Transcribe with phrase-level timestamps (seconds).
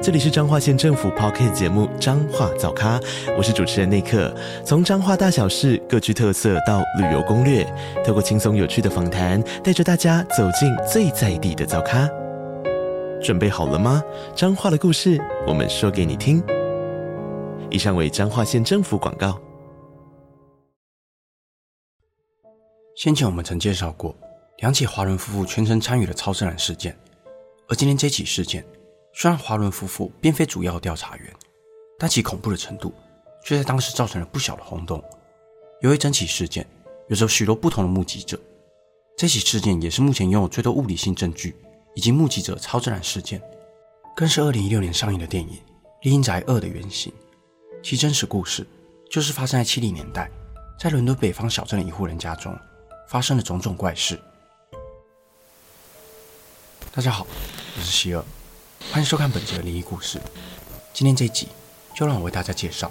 [0.00, 3.00] 这里是彰化县政府 Podcast 节目《彰化早咖》，
[3.36, 4.32] 我是主持人内克。
[4.64, 7.66] 从彰化大小事各具特色到旅游攻略，
[8.06, 12.08] 透过轻松有趣的访谈，带着大家走进最在地的早咖。
[13.20, 14.00] 准备好了吗？
[14.36, 16.40] 彰化的故事，我们说给你听。
[17.68, 19.36] 以上为彰化县政府广告。
[22.94, 24.16] 先前我们曾介绍过
[24.58, 26.96] 两起华伦夫妇全程参与的超自然事件，
[27.68, 28.64] 而今天这起事件。
[29.20, 31.34] 虽然华伦夫妇并非主要调查员，
[31.98, 32.94] 但其恐怖的程度
[33.42, 35.02] 却在当时造成了不小的轰动。
[35.80, 36.64] 由于整起事件
[37.08, 38.38] 有着许多不同的目击者，
[39.16, 41.56] 这起事件也是目前拥有最多物理性证据
[41.96, 43.42] 以及目击者超自然事件，
[44.14, 45.56] 更是2016年上映的电影
[46.02, 47.12] 《厉阴宅2》的原型。
[47.82, 48.64] 其真实故事
[49.10, 50.30] 就是发生在七零年代，
[50.78, 52.56] 在伦敦北方小镇的一户人家中
[53.08, 54.16] 发生的种种怪事。
[56.92, 57.26] 大家好，
[57.76, 58.24] 我是希尔。
[58.86, 60.18] 欢迎收看本集的灵异故事。
[60.94, 61.48] 今天这一集
[61.94, 62.90] 就让我为大家介绍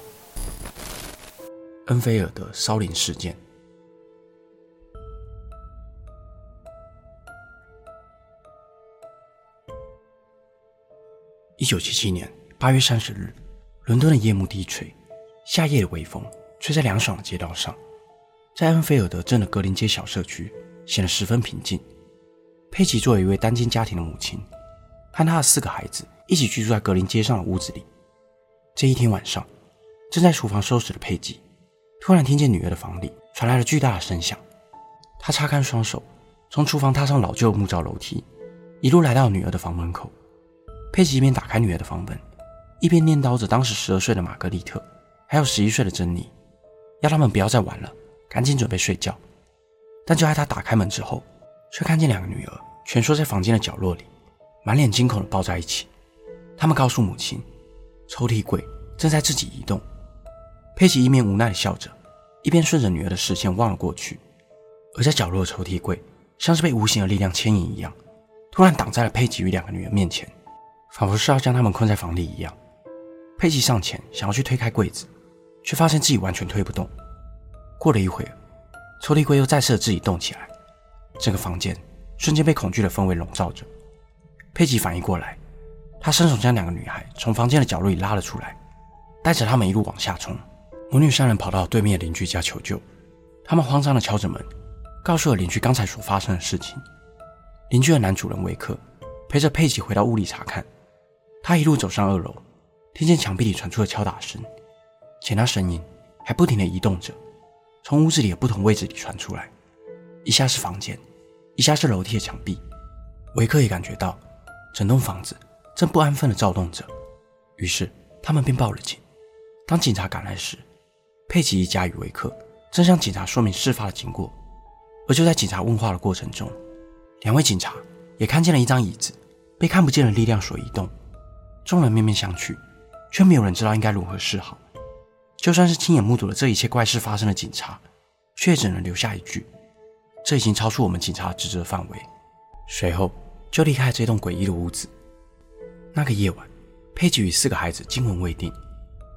[1.87, 3.35] 恩菲尔德烧灵事件。
[11.57, 13.33] 一九七七年八月三十日，
[13.85, 14.93] 伦敦的夜幕低垂，
[15.45, 16.23] 夏夜的微风
[16.59, 17.75] 吹在凉爽的街道上，
[18.55, 20.53] 在恩菲尔德镇的格林街小社区
[20.85, 21.79] 显得十分平静。
[22.69, 24.39] 佩奇作为一位单亲家庭的母亲。
[25.17, 27.83] 和他的四个孩子一起居住在格林街上的屋子里。
[28.75, 29.43] 这一天晚上，
[30.11, 31.41] 正在厨房收拾的佩吉，
[31.99, 34.37] 突然听见女儿的房里传来了巨大的声响。
[35.17, 36.03] 她擦干双手，
[36.51, 38.23] 从厨房踏上老旧的木造楼梯，
[38.79, 40.07] 一路来到女儿的房门口。
[40.93, 42.15] 佩吉一边打开女儿的房门，
[42.79, 44.79] 一边念叨着当时十二岁的玛格丽特，
[45.27, 46.31] 还有十一岁的珍妮，
[47.01, 47.91] 要他们不要再玩了，
[48.29, 49.17] 赶紧准备睡觉。
[50.05, 51.23] 但就在他打开门之后，
[51.73, 52.53] 却看见两个女儿
[52.85, 54.03] 蜷缩在房间的角落里。
[54.67, 55.87] 满脸惊恐地抱在一起，
[56.57, 57.41] 他们告诉母亲，
[58.05, 58.61] 抽屉柜
[58.97, 59.79] 正在自己移动。
[60.75, 61.89] 佩奇一面无奈地笑着，
[62.43, 64.19] 一边顺着女儿的视线望了过去。
[64.97, 65.97] 而在角落的抽屉柜，
[66.37, 67.93] 像是被无形的力量牵引一样，
[68.51, 70.29] 突然挡在了佩奇与两个女儿面前，
[70.91, 72.53] 仿佛是要将他们困在房里一样。
[73.39, 75.05] 佩奇上前想要去推开柜子，
[75.63, 76.85] 却发现自己完全推不动。
[77.79, 78.37] 过了一会儿，
[79.01, 80.45] 抽屉柜又再次自己动起来，
[81.21, 81.73] 整个房间
[82.17, 83.63] 瞬间被恐惧的氛围笼罩着。
[84.57, 85.37] 佩吉反应过来，
[86.01, 88.57] 他伸手将两个女孩从房间的角落里拉了出来，
[89.23, 90.35] 带着她们一路往下冲。
[90.89, 92.81] 母女三人跑到对面的邻居家求救，
[93.45, 94.43] 他们慌张地敲着门，
[95.03, 96.75] 告诉了邻居刚才所发生的事情。
[97.69, 98.75] 邻居的男主人维克
[99.29, 100.65] 陪着佩吉回到屋里查看，
[101.43, 102.33] 他一路走上二楼，
[102.95, 104.41] 听见墙壁里传出了敲打声，
[105.21, 105.79] 且那声音
[106.25, 107.13] 还不停地移动着，
[107.83, 109.51] 从屋子里的不同位置里传出来，
[110.23, 110.97] 一下是房间，
[111.55, 112.59] 一下是楼梯的墙壁。
[113.35, 114.17] 维克也感觉到。
[114.73, 115.35] 整栋房子
[115.75, 116.85] 正不安分地躁动着，
[117.55, 117.91] 于是
[118.21, 118.99] 他们便报了警。
[119.65, 120.57] 当警察赶来时，
[121.27, 122.35] 佩奇一家与维克
[122.71, 124.31] 正向警察说明事发的经过。
[125.09, 126.51] 而就在警察问话的过程中，
[127.21, 127.73] 两位警察
[128.17, 129.13] 也看见了一张椅子
[129.59, 130.89] 被看不见的力量所移动。
[131.65, 132.55] 众人面面相觑，
[133.11, 134.57] 却没有人知道应该如何是好。
[135.37, 137.79] 就算是亲眼目睹了这一切怪事发生的警察，
[138.35, 139.45] 却只能留下一句
[140.25, 141.97] ：“这已经超出我们警察职责范围。”
[142.67, 143.11] 随后。
[143.51, 144.87] 就离开这栋诡异的屋子。
[145.93, 146.47] 那个夜晚，
[146.93, 148.51] 佩吉与四个孩子惊魂未定，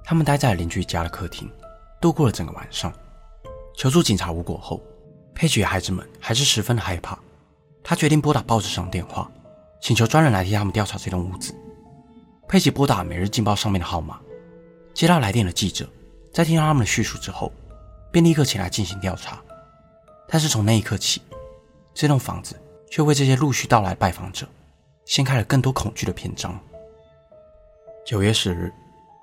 [0.04, 1.50] 他们待在邻居家的客厅，
[2.00, 2.92] 度过了整个晚上。
[3.76, 4.82] 求助警察无果后，
[5.34, 7.18] 佩吉与孩子们还是十分的害怕。
[7.82, 9.30] 他决定拨打报纸上的电话，
[9.80, 11.54] 请求专人来替他们调查这栋屋子。
[12.48, 14.20] 佩吉拨打《每日镜报》上面的号码，
[14.92, 15.88] 接到来电的记者
[16.32, 17.52] 在听到他们的叙述之后，
[18.10, 19.40] 便立刻前来进行调查。
[20.28, 21.22] 但是从那一刻起，
[21.94, 22.54] 这栋房子。
[22.90, 24.46] 却为这些陆续到来的拜访者
[25.04, 26.58] 掀开了更多恐惧的篇章。
[28.04, 28.66] 九月十日，《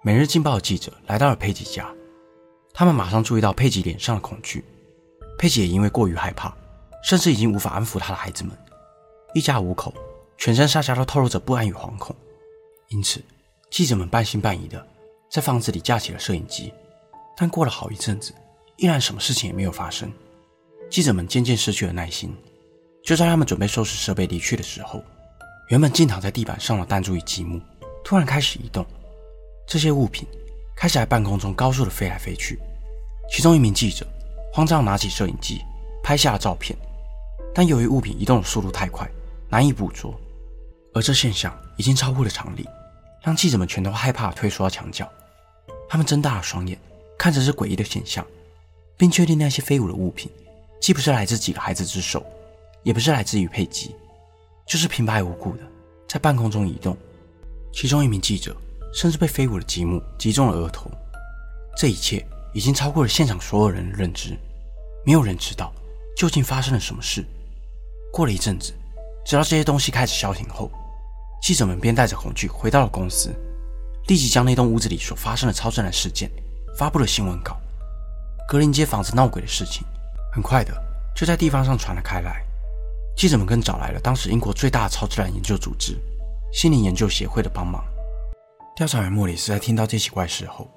[0.02, 1.94] 每日镜报》记者来到了佩吉家，
[2.74, 4.64] 他们马上注意到佩吉脸上的恐惧。
[5.38, 6.56] 佩吉也因为过于害怕，
[7.04, 8.58] 甚至已经无法安抚他的孩子们，
[9.34, 9.94] 一家五口
[10.38, 12.16] 全身上下都透露着不安与惶恐。
[12.88, 13.22] 因此，
[13.70, 14.86] 记者们半信半疑的
[15.30, 16.74] 在房子里架起了摄影机。
[17.36, 18.34] 但过了好一阵子，
[18.78, 20.12] 依然什么事情也没有发生。
[20.90, 22.36] 记者们渐渐失去了耐心。
[23.07, 25.01] 就在他们准备收拾设备离去的时候，
[25.69, 27.57] 原本静躺在地板上的弹珠与积木
[28.04, 28.86] 突然开始移动，
[29.65, 30.27] 这些物品
[30.75, 32.59] 开始在半空中高速的飞来飞去。
[33.31, 34.06] 其中一名记者
[34.51, 35.62] 慌张拿起摄影机
[36.04, 36.77] 拍下了照片，
[37.56, 39.10] 但由于物品移动的速度太快，
[39.48, 40.13] 难以捕捉，
[40.94, 42.68] 而这现象已经超乎了常理，
[43.24, 45.10] 让记者们全都害怕退缩到墙角。
[45.88, 46.77] 他们睁大了双眼，
[47.18, 48.27] 看着这诡异的现象，
[48.98, 50.30] 并确定那些飞舞的物品，
[50.81, 52.21] 既不是来自几个孩子之手，
[52.88, 53.94] 也不是来自于佩吉，
[54.66, 55.63] 就是平白无故的
[56.07, 56.95] 在半空中移动。
[57.74, 58.56] 其中一名记者
[58.94, 60.89] 甚至被飞舞的积木击中了额头。
[61.75, 64.38] 这一切已经超过了现场所有人的认知，
[65.06, 65.74] 没有人知道
[66.16, 67.25] 究竟发生了什么事。
[68.10, 68.74] 过了一阵子，
[69.25, 70.72] 直到这些东西开始消停后，
[71.42, 73.36] 记者们便带着恐惧回到了公司，
[74.07, 76.31] 立即将那栋屋子里所发生的超自然事件
[76.78, 77.57] 发布了新闻稿。
[78.48, 79.86] 格林街房子闹鬼的事情，
[80.31, 80.74] 很快的
[81.13, 82.47] 就在地方上传了开来。
[83.18, 85.98] 记者们更找来了当时英国最大的超自然研究组织——
[86.54, 87.84] 心灵研究协会的帮忙。
[88.75, 90.69] 调查员莫里斯在听到这起怪事后，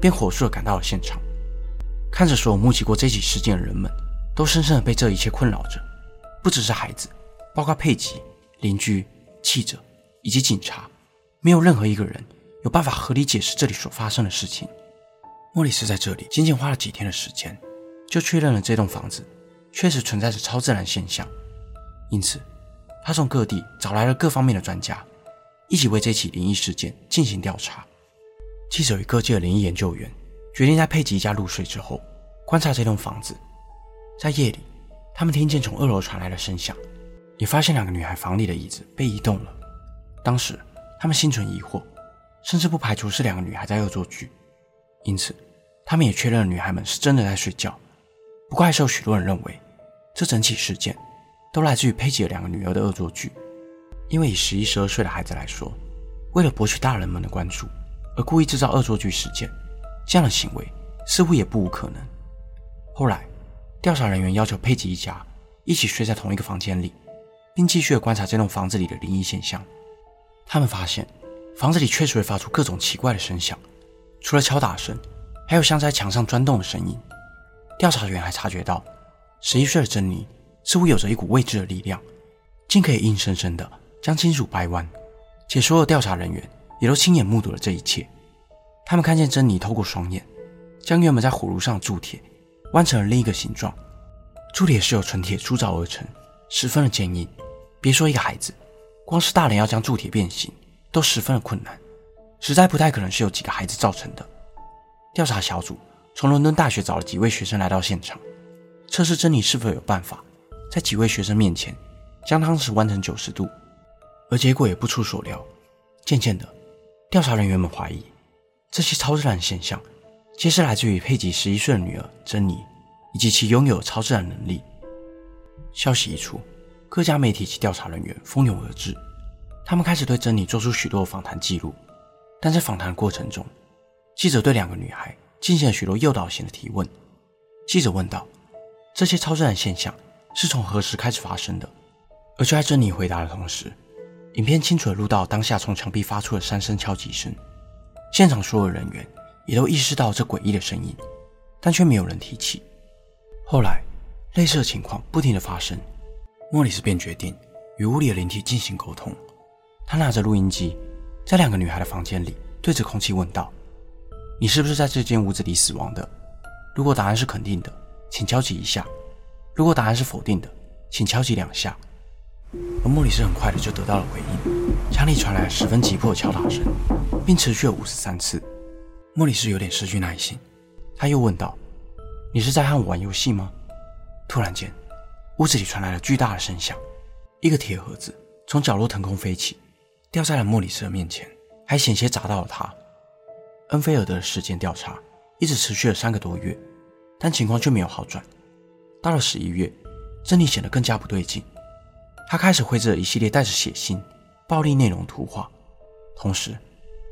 [0.00, 1.20] 便火速的赶到了现场，
[2.10, 3.88] 看着所有目击过这起事件的人们，
[4.34, 5.80] 都深深的被这一切困扰着。
[6.42, 7.08] 不只是孩子，
[7.54, 8.20] 包括佩吉、
[8.58, 9.06] 邻居、
[9.40, 9.78] 记者
[10.22, 10.90] 以及警察，
[11.38, 12.24] 没有任何一个人
[12.64, 14.66] 有办法合理解释这里所发生的事情。
[15.54, 17.56] 莫里斯在这里仅仅花了几天的时间，
[18.10, 19.24] 就确认了这栋房子
[19.70, 21.24] 确实存在着超自然现象。
[22.10, 22.40] 因此，
[23.04, 25.04] 他从各地找来了各方面的专家，
[25.68, 27.84] 一起为这起灵异事件进行调查。
[28.70, 30.10] 记者与各界的灵异研究员
[30.54, 32.00] 决定在佩吉一家入睡之后，
[32.46, 33.36] 观察这栋房子。
[34.18, 34.58] 在夜里。
[35.16, 36.76] 他们听见从二楼传来的声响，
[37.38, 39.54] 也发现两个女孩房里的椅子被移动了。
[40.24, 40.58] 当时
[40.98, 41.80] 他们心存疑惑，
[42.42, 44.28] 甚至不排除是两个女孩在恶作剧，
[45.04, 45.32] 因此
[45.86, 47.78] 他们也确认了女孩们是真的在睡觉。
[48.50, 49.60] 不过还是有许多人认为，
[50.16, 50.98] 这整起事件
[51.54, 53.32] 都来自于佩吉的两个女儿的恶作剧。
[54.08, 55.72] 因为以十一、十二岁的孩子来说，
[56.32, 57.66] 为了博取大人们的关注
[58.16, 59.48] 而故意制造恶作剧事件，
[60.06, 60.68] 这样的行为
[61.06, 61.96] 似乎也不无可能。
[62.94, 63.24] 后来。
[63.84, 65.22] 调查人员要求佩吉一家
[65.64, 66.90] 一起睡在同一个房间里，
[67.54, 69.62] 并继续观察这栋房子里的灵异现象。
[70.46, 71.06] 他们发现
[71.54, 73.58] 房子里确实会发出各种奇怪的声响，
[74.22, 74.98] 除了敲打声，
[75.46, 76.98] 还有像在墙上钻洞的声音。
[77.78, 78.82] 调查员还察觉到，
[79.42, 80.26] 十一岁的珍妮
[80.64, 82.00] 似乎有着一股未知的力量，
[82.68, 83.70] 竟可以硬生生的
[84.02, 84.88] 将金属掰弯。
[85.48, 86.42] 且所有调查人员
[86.80, 88.08] 也都亲眼目睹了这一切。
[88.86, 90.24] 他们看见珍妮透过双眼，
[90.82, 92.20] 将原本在火炉上的铸铁。
[92.72, 93.72] 弯成了另一个形状，
[94.52, 96.04] 铸铁是由纯铁铸造而成，
[96.48, 97.28] 十分的坚硬。
[97.80, 98.52] 别说一个孩子，
[99.06, 100.50] 光是大人要将铸铁变形，
[100.90, 101.78] 都十分的困难，
[102.40, 104.28] 实在不太可能是由几个孩子造成的。
[105.14, 105.78] 调查小组
[106.16, 108.18] 从伦敦大学找了几位学生来到现场，
[108.88, 110.24] 测试珍妮是否有办法
[110.70, 111.74] 在几位学生面前
[112.26, 113.48] 将汤匙弯成九十度，
[114.30, 115.44] 而结果也不出所料。
[116.04, 116.46] 渐渐的，
[117.10, 118.02] 调查人员们怀疑
[118.70, 119.80] 这些超自然现象。
[120.36, 122.58] 皆是来自于佩吉十一岁的女儿珍妮，
[123.14, 124.60] 以及其拥有超自然能力。
[125.72, 126.40] 消息一出，
[126.88, 128.92] 各家媒体及调查人员蜂拥而至，
[129.64, 131.72] 他们开始对珍妮做出许多访谈记录。
[132.40, 133.46] 但在访谈过程中，
[134.16, 136.86] 记者对两个女孩进行了许多诱导性的提问。
[137.66, 138.26] 记者问道
[138.92, 139.94] ：“这些超自然现象
[140.34, 141.68] 是从何时开始发生的？”
[142.38, 143.72] 而就在珍妮回答的同时，
[144.34, 147.34] 影片清楚地录到当下从墙壁发出的三声敲击声。
[148.12, 149.06] 现场所有人员。
[149.46, 150.96] 也都意识到这诡异的声音，
[151.60, 152.62] 但却没有人提起。
[153.46, 153.82] 后来，
[154.36, 155.78] 类似的情况不停的发生，
[156.50, 157.36] 莫里斯便决定
[157.76, 159.14] 与屋里的灵体进行沟通。
[159.86, 160.74] 他拿着录音机，
[161.26, 163.52] 在两个女孩的房间里对着空气问道
[164.40, 166.08] ：“你是不是在这间屋子里死亡的？
[166.74, 167.70] 如果答案是肯定的，
[168.10, 168.82] 请敲击一下；
[169.54, 170.50] 如果答案是否定的，
[170.90, 171.76] 请敲击两下。”
[172.84, 176.62] 而莫里斯很快的就得到了回应，墙里传来十分急迫的敲打声，
[177.26, 178.42] 并持续了五十三次。
[179.14, 180.38] 莫里斯有点失去耐心，
[180.96, 181.56] 他又问道
[182.32, 183.50] ：“你是在和我玩游戏吗？”
[184.28, 184.72] 突然间，
[185.38, 186.76] 屋子里传来了巨大的声响，
[187.40, 188.14] 一个铁盒子
[188.46, 189.56] 从角落腾空飞起，
[190.10, 191.28] 掉在了莫里斯的面前，
[191.66, 192.72] 还险些砸到了他。
[193.70, 194.96] 恩菲尔德的事件调查
[195.40, 196.56] 一直持续了三个多月，
[197.18, 198.24] 但情况却没有好转。
[199.04, 199.70] 到了十一月，
[200.24, 201.42] 珍妮显得更加不对劲，
[202.26, 204.00] 她开始绘制了一系列带着血腥、
[204.48, 205.46] 暴力内容图画，
[206.16, 206.56] 同时，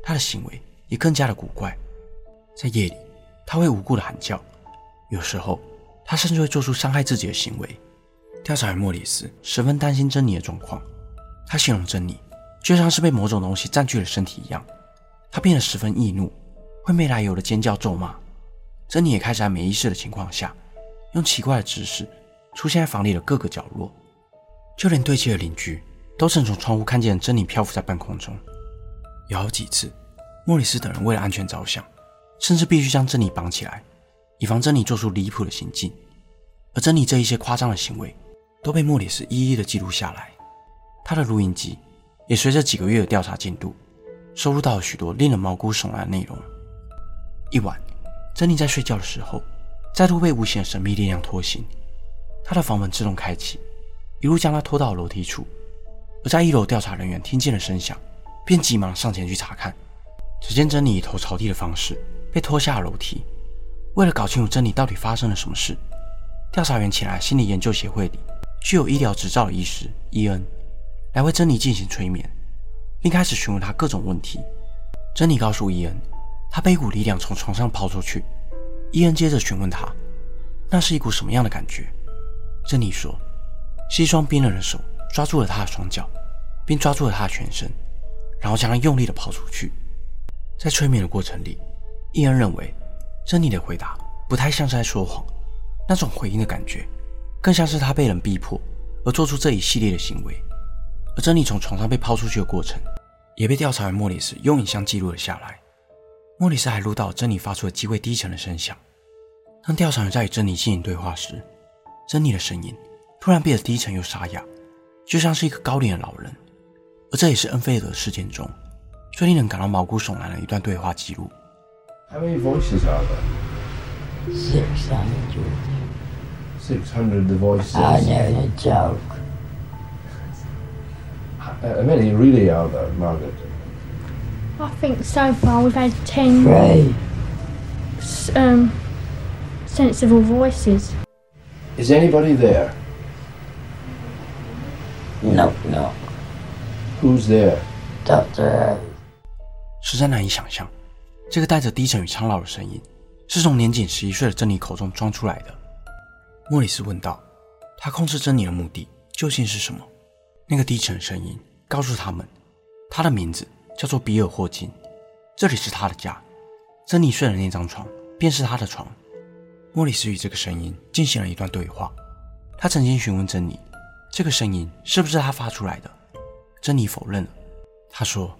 [0.01, 1.77] 她的行为也更加的古怪。
[2.57, 2.95] 在夜里，
[3.45, 4.41] 她会无故的喊叫，
[5.11, 5.59] 有时候
[6.03, 7.79] 她甚至会做出伤害自己的行为。
[8.43, 10.81] 调查员莫里斯十分担心珍妮的状况，
[11.47, 12.17] 他形容珍妮
[12.63, 14.65] 就像是被某种东西占据了身体一样，
[15.29, 16.33] 她变得十分易怒，
[16.83, 18.15] 会没来由的尖叫咒骂。
[18.87, 20.51] 珍妮也开始在没意识的情况下，
[21.13, 22.07] 用奇怪的姿势
[22.53, 23.91] 出现在房里的各个角落，
[24.77, 25.81] 就连对街的邻居
[26.17, 28.37] 都曾从窗户看见珍妮漂浮在半空中。
[29.29, 29.91] 有好几次，
[30.45, 31.83] 莫里斯等人为了安全着想。
[32.39, 33.81] 甚至必须将珍妮绑起来，
[34.37, 35.93] 以防珍妮做出离谱的行径。
[36.73, 38.13] 而珍妮这一些夸张的行为，
[38.61, 40.29] 都被莫里斯一一的记录下来。
[41.05, 41.79] 他的录音机
[42.27, 43.73] 也随着几个月的调查进度，
[44.35, 46.37] 收录到了许多令人毛骨悚然的内容。
[47.49, 47.79] 一晚，
[48.35, 49.41] 珍妮在睡觉的时候，
[49.93, 51.63] 再度被无形的神秘力量拖行，
[52.43, 53.59] 他的房门自动开启，
[54.21, 55.45] 一路将他拖到楼梯处。
[56.25, 57.95] 而在一楼调查人员听见了声响，
[58.43, 59.71] 便急忙上前去查看。
[60.41, 61.97] 只见珍妮以头朝地的方式
[62.31, 63.23] 被拖下了楼梯。
[63.93, 65.77] 为了搞清楚珍妮到底发生了什么事，
[66.51, 68.19] 调查员请来心理研究协会里
[68.63, 70.43] 具有医疗执照的医师伊恩
[71.13, 72.27] 来为珍妮进行催眠，
[72.99, 74.39] 并开始询问她各种问题。
[75.15, 75.95] 珍妮告诉伊恩，
[76.49, 78.23] 她被一股力量从床上抛出去。
[78.93, 79.91] 伊恩接着询问他，
[80.69, 81.91] 那是一股什么样的感觉？
[82.67, 83.19] 珍妮说，
[83.89, 84.79] 是一双冰冷的手
[85.11, 86.07] 抓住了她的双脚，
[86.63, 87.67] 并抓住了她的全身，
[88.39, 89.71] 然后将她用力地抛出去。
[90.59, 91.57] 在催眠的过程里，
[92.11, 92.71] 伊恩认为
[93.25, 93.97] 珍妮的回答
[94.29, 95.25] 不太像是在说谎，
[95.89, 96.87] 那种回应的感觉
[97.41, 98.61] 更像是她被人逼迫
[99.05, 100.39] 而做出这一系列的行为。
[101.17, 102.79] 而珍妮从床上被抛出去的过程，
[103.37, 105.59] 也被调查员莫里斯用影像记录了下来。
[106.43, 108.75] 莫里斯还录到珍妮发出了极为低沉的声响。
[109.65, 111.41] 当调查员在与珍妮进行对话时，
[112.05, 112.75] 珍妮的声音
[113.21, 114.43] 突然变得低沉又沙哑，
[115.05, 116.29] 就像是一个高龄的老人。
[117.13, 118.45] 而这也是恩菲尔德事件中。
[119.13, 121.31] 最令人感到毛骨悚然的一段对话记录。
[122.11, 124.35] How many voices are there?
[124.35, 125.47] Six hundred.
[126.59, 127.77] Six hundred voices.
[127.77, 128.97] I know the joke.
[131.39, 133.31] How many really are there, Margaret?
[134.63, 136.95] I think so far we've had ten Three.
[138.33, 138.71] um,
[139.65, 140.93] sensible voices.
[141.77, 142.71] Is anybody there?
[145.21, 145.93] Knock knock.
[147.01, 147.57] Who's there?
[148.05, 148.77] Doctor
[149.81, 150.65] 实在难以想象，
[151.29, 152.81] 这个带着低沉与苍老的声音，
[153.27, 155.53] 是从年仅十一岁的珍妮口中装出来的。
[156.49, 157.21] 莫里斯问道
[157.77, 159.81] ：“他控制珍妮的目的究竟是什么？”
[160.47, 162.25] 那个低沉的声音告诉他们，
[162.89, 163.45] 他的名字
[163.77, 164.71] 叫做比尔·霍金，
[165.35, 166.21] 这里是他的家，
[166.85, 167.87] 珍妮睡的那张床
[168.19, 168.87] 便是他的床。
[169.73, 171.91] 莫里斯与这个声音进行了一段对话。
[172.57, 173.59] 他曾经询问珍妮，
[174.11, 175.91] 这个声音是不是他发出来的？
[176.61, 177.29] 珍妮否认了。
[177.89, 178.33] 他说：“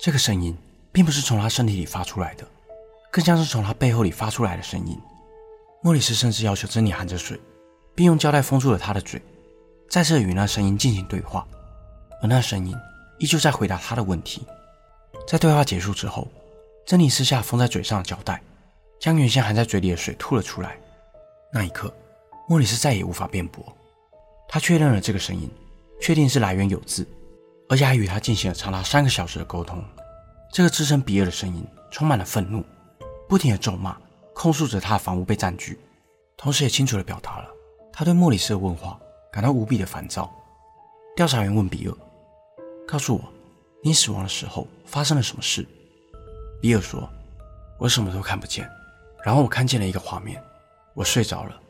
[0.00, 0.56] 这个声音
[0.92, 2.46] 并不是从他身体里发出来的，
[3.10, 4.98] 更像是从他背后里发出来的声音。”
[5.82, 7.38] 莫里斯甚至要求珍妮含着水，
[7.94, 9.20] 并用胶带封住了他的嘴，
[9.90, 11.46] 再次与那声音进行对话，
[12.22, 12.74] 而那声音
[13.18, 14.46] 依旧在回答他的问题。
[15.26, 16.28] 在对话结束之后，
[16.86, 18.40] 珍妮撕下封在嘴上的胶带，
[19.00, 20.78] 将原先含在嘴里的水吐了出来。
[21.52, 21.92] 那一刻，
[22.48, 23.64] 莫里斯再也无法辩驳，
[24.48, 25.50] 他确认了这个声音，
[26.00, 27.06] 确定是来源有字。
[27.68, 29.82] 而且还与他进行了长达三个小时的沟通。
[30.52, 32.64] 这个自称比尔的声音充满了愤怒，
[33.28, 33.96] 不停的咒骂，
[34.32, 35.76] 控诉着他的房屋被占据，
[36.36, 37.48] 同时也清楚地表达了
[37.92, 38.96] 他对莫里斯的问话
[39.32, 40.32] 感到无比的烦躁。
[41.16, 41.94] 调查员问比尔
[42.86, 43.24] ：“告诉我，
[43.82, 45.66] 你死亡的时候发生了什么事？”
[46.62, 47.08] 比尔说
[47.78, 48.68] ：“我什么都看不见，
[49.24, 50.42] 然后我看见了一个画面，
[50.94, 51.60] 我睡着了，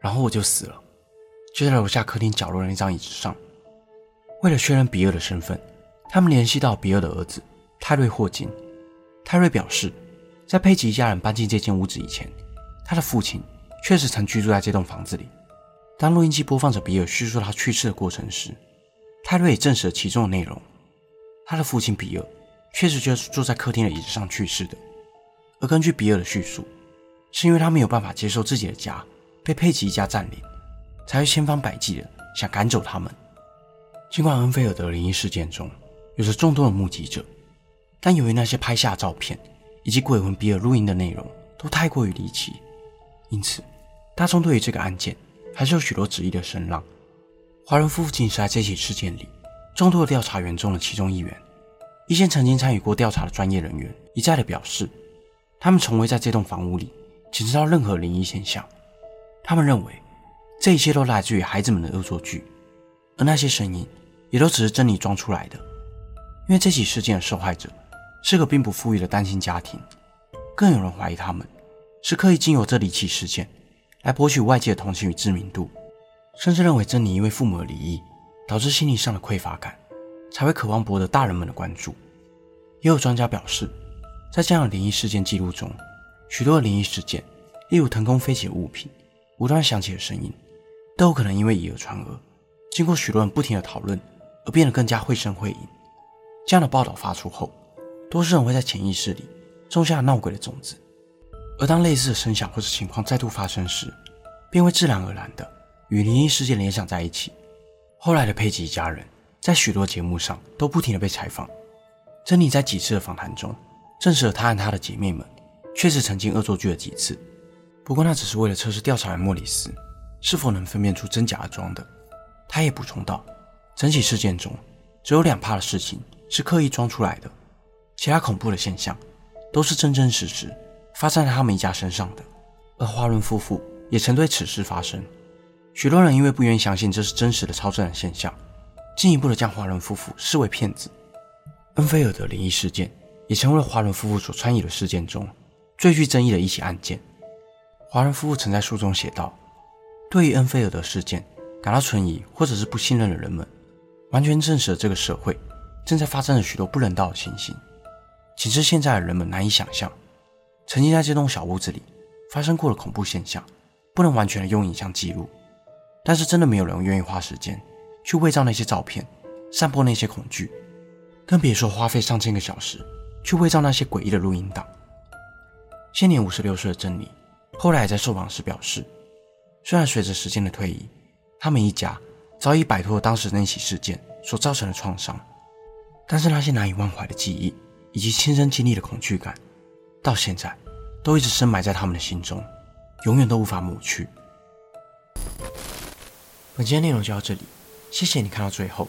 [0.00, 0.80] 然后我就死了，
[1.54, 3.34] 就在楼下客厅角落的那张椅子上。”
[4.42, 5.56] 为了确认比尔的身份，
[6.10, 7.40] 他们联系到比尔的儿子
[7.78, 8.48] 泰瑞·霍金。
[9.24, 9.92] 泰瑞表示，
[10.48, 12.28] 在佩吉一家人搬进这间屋子以前，
[12.84, 13.40] 他的父亲
[13.84, 15.28] 确实曾居住在这栋房子里。
[15.96, 18.50] 当录音机播放着比尔叙述他去世的过程时，
[19.22, 20.60] 泰瑞也证实了其中的内容。
[21.46, 22.26] 他的父亲比尔
[22.72, 24.76] 确实就是坐在客厅的椅子上去世的。
[25.60, 26.66] 而根据比尔的叙述，
[27.30, 29.04] 是因为他没有办法接受自己的家
[29.44, 30.40] 被佩吉一家占领，
[31.06, 33.12] 才会千方百计的想赶走他们。
[34.10, 35.70] 尽管恩菲尔德灵异事件中
[36.16, 37.24] 有着众多的目击者，
[38.00, 39.38] 但由于那些拍下的照片
[39.84, 41.26] 以及鬼魂比尔录音的内容
[41.58, 42.52] 都太过于离奇，
[43.30, 43.62] 因此
[44.14, 45.16] 大众对于这个案件
[45.54, 46.82] 还是有许多质疑的声浪。
[47.64, 49.28] 华伦夫妇竟是在这起事件里
[49.74, 51.34] 众多的调查员中的其中一员。
[52.12, 54.86] 一些曾经参与过调查的专业人员一再的表示，
[55.58, 56.92] 他们从未在这栋房屋里
[57.32, 58.62] 检测到任何灵异现象。
[59.42, 59.94] 他们认为
[60.60, 62.44] 这一切都来自于孩子们的恶作剧，
[63.16, 63.88] 而那些声音。
[64.28, 65.58] 也都只是珍妮装出来的，
[66.48, 67.68] 因为这起事件的受害者
[68.22, 69.78] 是个并不富裕的单亲家庭，
[70.56, 71.46] 更有人怀疑他们
[72.02, 73.46] 是刻意经由这离奇事件
[74.04, 75.70] 来博取外界的同情与知名度，
[76.38, 78.00] 甚至认为珍妮因为父母的离异
[78.48, 79.76] 导致心理上的匮乏感，
[80.32, 81.94] 才会渴望博得大人们的关注。
[82.82, 83.68] 也有专家表示，
[84.32, 85.68] 在这样的灵异事件记录中，
[86.28, 87.24] 许多灵异事件，
[87.70, 88.90] 例如腾空飞起的物品、
[89.38, 90.32] 无端响起的声音，
[90.96, 92.18] 都有可能因为以讹传讹，
[92.70, 93.98] 经过许多人不停的讨论。
[94.44, 95.56] 而变得更加绘声绘影。
[96.48, 97.48] 这样的报道发出后，
[98.10, 99.24] 多数人会在潜意识里
[99.68, 100.74] 种下闹鬼的种子，
[101.60, 103.86] 而当类似的声响或者情况再度发生时，
[104.50, 105.48] 便会自然而然的
[105.90, 107.30] 与灵异事件联想在一起，
[107.98, 109.06] 后来的佩吉一家人
[109.40, 111.48] 在许多节目上都不停地被采访。
[112.24, 113.54] 珍妮在几次的访谈中
[114.00, 115.26] 证实了她和她的姐妹们
[115.74, 117.18] 确实曾经恶作剧了几次，
[117.84, 119.74] 不过那只是为了测试调查员莫里斯
[120.20, 121.84] 是否能分辨出真假的装的。
[122.48, 123.24] 她也补充道，
[123.74, 124.52] 整起事件中
[125.02, 127.30] 只有两趴的事情是刻意装出来的，
[127.96, 128.96] 其他恐怖的现象
[129.52, 130.54] 都是真真实实
[130.94, 132.22] 发生在他们一家身上的。
[132.78, 133.60] 而华伦夫妇
[133.90, 135.02] 也曾对此事发生，
[135.74, 138.32] 许多人因为不愿意相信这是真实的超自然现象，
[138.96, 140.90] 进一步的将华伦夫妇视为骗子。
[141.76, 142.90] 恩菲尔德灵异事件
[143.28, 145.26] 也成为了华伦夫妇所参与的事件中
[145.78, 147.00] 最具争议的一起案件。
[147.88, 149.34] 华伦夫妇曾在书中写道
[150.10, 151.24] ：“对于恩菲尔德事件
[151.62, 153.46] 感到存疑或者是不信任的人们，
[154.10, 155.34] 完全证实了这个社会
[155.86, 157.54] 正在发生着许多不人道的情形，
[158.36, 159.90] 仅是现在的人们难以想象，
[160.66, 161.82] 曾经在这栋小屋子里
[162.32, 163.42] 发生过的恐怖现象，
[163.94, 165.28] 不能完全的用影像记录。
[166.04, 167.58] 但是真的没有人愿意花时间
[168.04, 169.06] 去伪造那些照片，
[169.50, 170.52] 散播那些恐惧。”
[171.26, 172.84] 更别说花费上千个小时
[173.24, 174.66] 去伪造那些诡异的录音档。
[175.92, 177.10] 现年五十六岁的珍妮，
[177.58, 178.84] 后来也在受访时表示，
[179.62, 180.88] 虽然随着时间的推移，
[181.38, 181.98] 他们一家
[182.40, 185.18] 早已摆脱了当时那起事件所造成的创伤，
[186.08, 187.54] 但是那些难以忘怀的记忆
[187.92, 189.34] 以及亲身经历的恐惧感，
[190.02, 190.56] 到现在
[191.04, 192.42] 都一直深埋在他们的心中，
[193.04, 194.08] 永远都无法抹去。
[196.56, 197.40] 本期的内容就到这里，
[197.90, 198.88] 谢谢你看到最后。